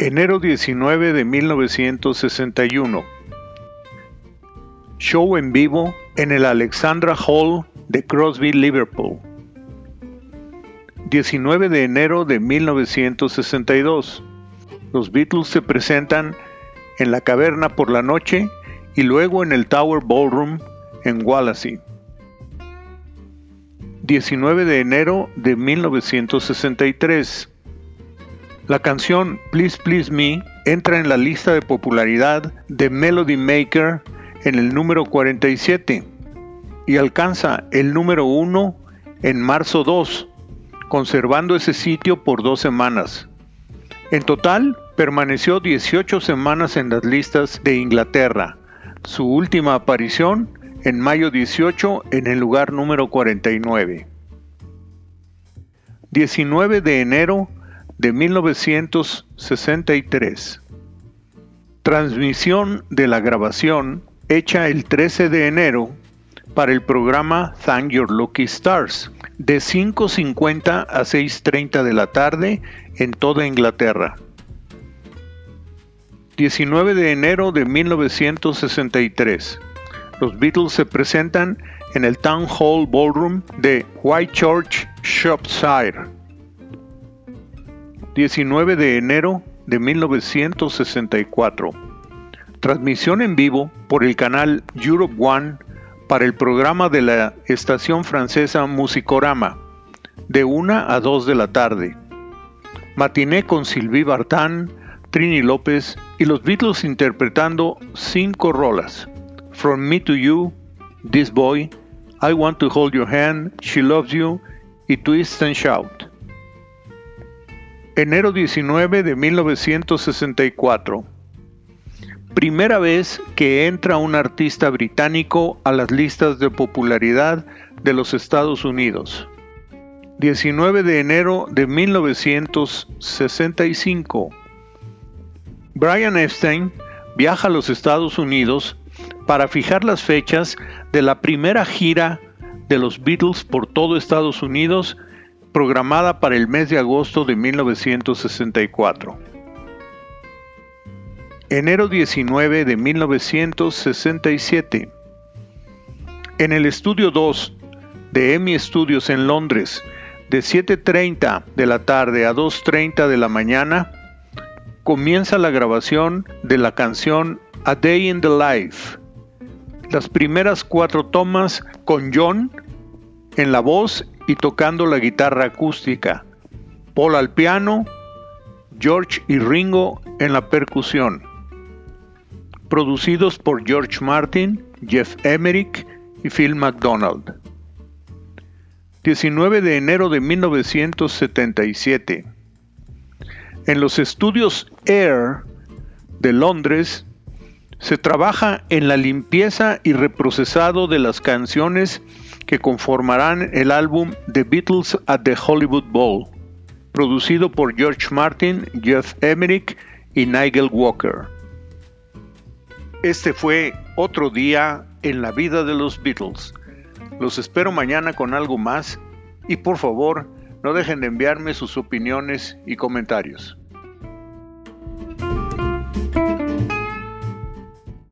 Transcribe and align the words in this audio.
Enero 0.00 0.38
19 0.38 1.12
de 1.12 1.24
1961. 1.24 3.04
Show 5.00 5.36
en 5.36 5.52
vivo 5.52 5.92
en 6.14 6.30
el 6.30 6.44
Alexandra 6.44 7.16
Hall 7.16 7.64
de 7.88 8.06
Crosby, 8.06 8.52
Liverpool. 8.52 9.18
19 11.10 11.68
de 11.68 11.82
enero 11.82 12.24
de 12.24 12.38
1962. 12.38 14.22
Los 14.92 15.10
Beatles 15.10 15.48
se 15.48 15.62
presentan 15.62 16.36
en 17.00 17.10
la 17.10 17.20
caverna 17.20 17.70
por 17.70 17.90
la 17.90 18.02
noche 18.02 18.48
y 18.94 19.02
luego 19.02 19.42
en 19.42 19.50
el 19.50 19.66
Tower 19.66 20.04
Ballroom 20.04 20.60
en 21.02 21.26
Wallasey. 21.26 21.80
19 24.04 24.64
de 24.64 24.78
enero 24.78 25.28
de 25.34 25.56
1963. 25.56 27.48
La 28.68 28.80
canción 28.80 29.40
Please 29.50 29.78
Please 29.82 30.12
Me 30.12 30.42
entra 30.66 30.98
en 30.98 31.08
la 31.08 31.16
lista 31.16 31.54
de 31.54 31.62
popularidad 31.62 32.52
de 32.68 32.90
Melody 32.90 33.38
Maker 33.38 34.02
en 34.44 34.56
el 34.56 34.74
número 34.74 35.06
47 35.06 36.04
y 36.86 36.96
alcanza 36.98 37.64
el 37.72 37.94
número 37.94 38.26
1 38.26 38.76
en 39.22 39.40
marzo 39.40 39.84
2, 39.84 40.28
conservando 40.90 41.56
ese 41.56 41.72
sitio 41.72 42.22
por 42.22 42.42
dos 42.42 42.60
semanas. 42.60 43.26
En 44.10 44.22
total, 44.22 44.76
permaneció 44.98 45.60
18 45.60 46.20
semanas 46.20 46.76
en 46.76 46.90
las 46.90 47.02
listas 47.06 47.62
de 47.64 47.76
Inglaterra, 47.76 48.58
su 49.04 49.26
última 49.26 49.76
aparición 49.76 50.50
en 50.84 51.00
mayo 51.00 51.30
18 51.30 52.02
en 52.10 52.26
el 52.26 52.38
lugar 52.38 52.74
número 52.74 53.08
49. 53.08 54.06
19 56.10 56.80
de 56.82 57.00
enero 57.00 57.48
de 57.98 58.12
1963. 58.12 60.62
Transmisión 61.82 62.84
de 62.90 63.08
la 63.08 63.18
grabación 63.20 64.02
hecha 64.28 64.68
el 64.68 64.84
13 64.84 65.28
de 65.28 65.48
enero 65.48 65.90
para 66.54 66.72
el 66.72 66.80
programa 66.82 67.54
Thank 67.64 67.90
Your 67.90 68.10
Lucky 68.10 68.44
Stars 68.44 69.10
de 69.38 69.58
5.50 69.58 70.86
a 70.88 71.00
6.30 71.00 71.82
de 71.82 71.92
la 71.92 72.06
tarde 72.08 72.62
en 72.96 73.10
toda 73.12 73.46
Inglaterra. 73.46 74.16
19 76.36 76.94
de 76.94 77.12
enero 77.12 77.52
de 77.52 77.64
1963. 77.64 79.60
Los 80.20 80.36
Beatles 80.38 80.72
se 80.72 80.84
presentan 80.86 81.58
en 81.94 82.04
el 82.04 82.18
Town 82.18 82.46
Hall 82.48 82.86
Ballroom 82.86 83.42
de 83.58 83.86
Whitechurch, 84.02 84.88
Shropshire 85.02 86.17
19 88.18 88.74
de 88.74 88.96
enero 88.96 89.44
de 89.66 89.78
1964. 89.78 91.70
Transmisión 92.58 93.22
en 93.22 93.36
vivo 93.36 93.70
por 93.86 94.02
el 94.02 94.16
canal 94.16 94.64
Europe 94.74 95.14
One 95.16 95.58
para 96.08 96.24
el 96.24 96.34
programa 96.34 96.88
de 96.88 97.02
la 97.02 97.34
estación 97.46 98.02
francesa 98.02 98.66
Musicorama, 98.66 99.56
de 100.26 100.42
1 100.42 100.74
a 100.88 100.98
2 100.98 101.26
de 101.26 101.34
la 101.36 101.46
tarde. 101.52 101.96
Matiné 102.96 103.44
con 103.44 103.64
Sylvie 103.64 104.02
Bartan, 104.02 104.68
Trini 105.10 105.40
López 105.40 105.96
y 106.18 106.24
los 106.24 106.42
Beatles 106.42 106.82
interpretando 106.82 107.78
cinco 107.94 108.50
rolas: 108.50 109.08
From 109.52 109.78
Me 109.78 110.00
to 110.00 110.16
You, 110.16 110.52
This 111.08 111.30
Boy, 111.32 111.70
I 112.20 112.32
Want 112.32 112.58
to 112.58 112.68
Hold 112.68 112.94
Your 112.94 113.08
Hand, 113.08 113.52
She 113.60 113.80
Loves 113.80 114.10
You 114.10 114.40
y 114.88 114.96
Twist 114.96 115.40
and 115.40 115.54
Shout 115.54 116.07
enero 118.02 118.32
19 118.32 119.02
de 119.02 119.16
1964. 119.16 121.04
Primera 122.32 122.78
vez 122.78 123.20
que 123.34 123.66
entra 123.66 123.96
un 123.96 124.14
artista 124.14 124.70
británico 124.70 125.60
a 125.64 125.72
las 125.72 125.90
listas 125.90 126.38
de 126.38 126.48
popularidad 126.48 127.44
de 127.82 127.92
los 127.92 128.14
Estados 128.14 128.64
Unidos. 128.64 129.26
19 130.20 130.84
de 130.84 131.00
enero 131.00 131.48
de 131.50 131.66
1965. 131.66 134.30
Brian 135.74 136.16
Epstein 136.16 136.72
viaja 137.16 137.48
a 137.48 137.50
los 137.50 137.68
Estados 137.68 138.16
Unidos 138.18 138.76
para 139.26 139.48
fijar 139.48 139.82
las 139.82 140.04
fechas 140.04 140.56
de 140.92 141.02
la 141.02 141.20
primera 141.20 141.64
gira 141.64 142.20
de 142.68 142.78
los 142.78 143.02
Beatles 143.02 143.42
por 143.42 143.66
todo 143.66 143.96
Estados 143.96 144.40
Unidos 144.42 144.96
programada 145.58 146.20
para 146.20 146.36
el 146.36 146.46
mes 146.46 146.70
de 146.70 146.78
agosto 146.78 147.24
de 147.24 147.34
1964. 147.34 149.18
Enero 151.50 151.88
19 151.88 152.64
de 152.64 152.76
1967. 152.76 154.88
En 156.38 156.52
el 156.52 156.64
estudio 156.64 157.10
2 157.10 157.56
de 158.12 158.34
EMI 158.34 158.56
Studios 158.60 159.10
en 159.10 159.26
Londres, 159.26 159.82
de 160.30 160.38
7.30 160.38 161.42
de 161.56 161.66
la 161.66 161.80
tarde 161.80 162.24
a 162.24 162.32
2.30 162.32 163.08
de 163.08 163.16
la 163.16 163.28
mañana, 163.28 163.90
comienza 164.84 165.38
la 165.38 165.50
grabación 165.50 166.24
de 166.44 166.58
la 166.58 166.76
canción 166.76 167.40
A 167.64 167.74
Day 167.74 168.08
in 168.08 168.20
the 168.20 168.28
Life. 168.28 168.96
Las 169.90 170.08
primeras 170.08 170.62
cuatro 170.62 171.06
tomas 171.06 171.64
con 171.84 172.12
John 172.14 172.52
en 173.38 173.52
la 173.52 173.60
voz 173.60 174.04
y 174.26 174.34
tocando 174.34 174.84
la 174.84 174.98
guitarra 174.98 175.46
acústica, 175.46 176.26
Paul 176.94 177.14
al 177.14 177.30
piano, 177.30 177.86
George 178.80 179.22
y 179.28 179.38
Ringo 179.38 180.02
en 180.18 180.32
la 180.32 180.50
percusión. 180.50 181.22
Producidos 182.68 183.38
por 183.38 183.64
George 183.64 184.04
Martin, 184.04 184.64
Jeff 184.86 185.14
Emerick 185.24 185.86
y 186.22 186.30
Phil 186.30 186.56
McDonald. 186.56 187.34
19 189.04 189.60
de 189.62 189.76
enero 189.76 190.08
de 190.08 190.20
1977. 190.20 192.26
En 193.66 193.80
los 193.80 194.00
estudios 194.00 194.70
Air 194.84 195.44
de 196.18 196.32
Londres 196.32 197.06
se 197.78 197.96
trabaja 197.96 198.64
en 198.70 198.88
la 198.88 198.96
limpieza 198.96 199.80
y 199.82 199.92
reprocesado 199.92 200.86
de 200.88 200.98
las 200.98 201.20
canciones 201.20 202.02
que 202.46 202.58
conformarán 202.58 203.50
el 203.52 203.70
álbum 203.70 204.12
The 204.32 204.44
Beatles 204.44 204.98
at 205.06 205.20
the 205.22 205.36
Hollywood 205.36 205.84
Bowl, 205.90 206.26
producido 206.92 207.50
por 207.50 207.76
George 207.76 208.08
Martin, 208.10 208.66
Jeff 208.82 209.14
Emerick 209.22 209.76
y 210.14 210.26
Nigel 210.26 210.68
Walker. 210.72 211.28
Este 213.02 213.32
fue 213.32 213.74
otro 213.96 214.30
día 214.30 214.84
en 215.02 215.22
la 215.22 215.30
vida 215.30 215.62
de 215.62 215.74
los 215.74 216.02
Beatles. 216.02 216.54
Los 217.20 217.38
espero 217.38 217.70
mañana 217.70 218.12
con 218.12 218.34
algo 218.34 218.58
más 218.58 218.98
y 219.46 219.56
por 219.56 219.78
favor 219.78 220.26
no 220.64 220.72
dejen 220.72 221.00
de 221.00 221.06
enviarme 221.06 221.54
sus 221.54 221.76
opiniones 221.76 222.58
y 222.66 222.76
comentarios. 222.76 223.57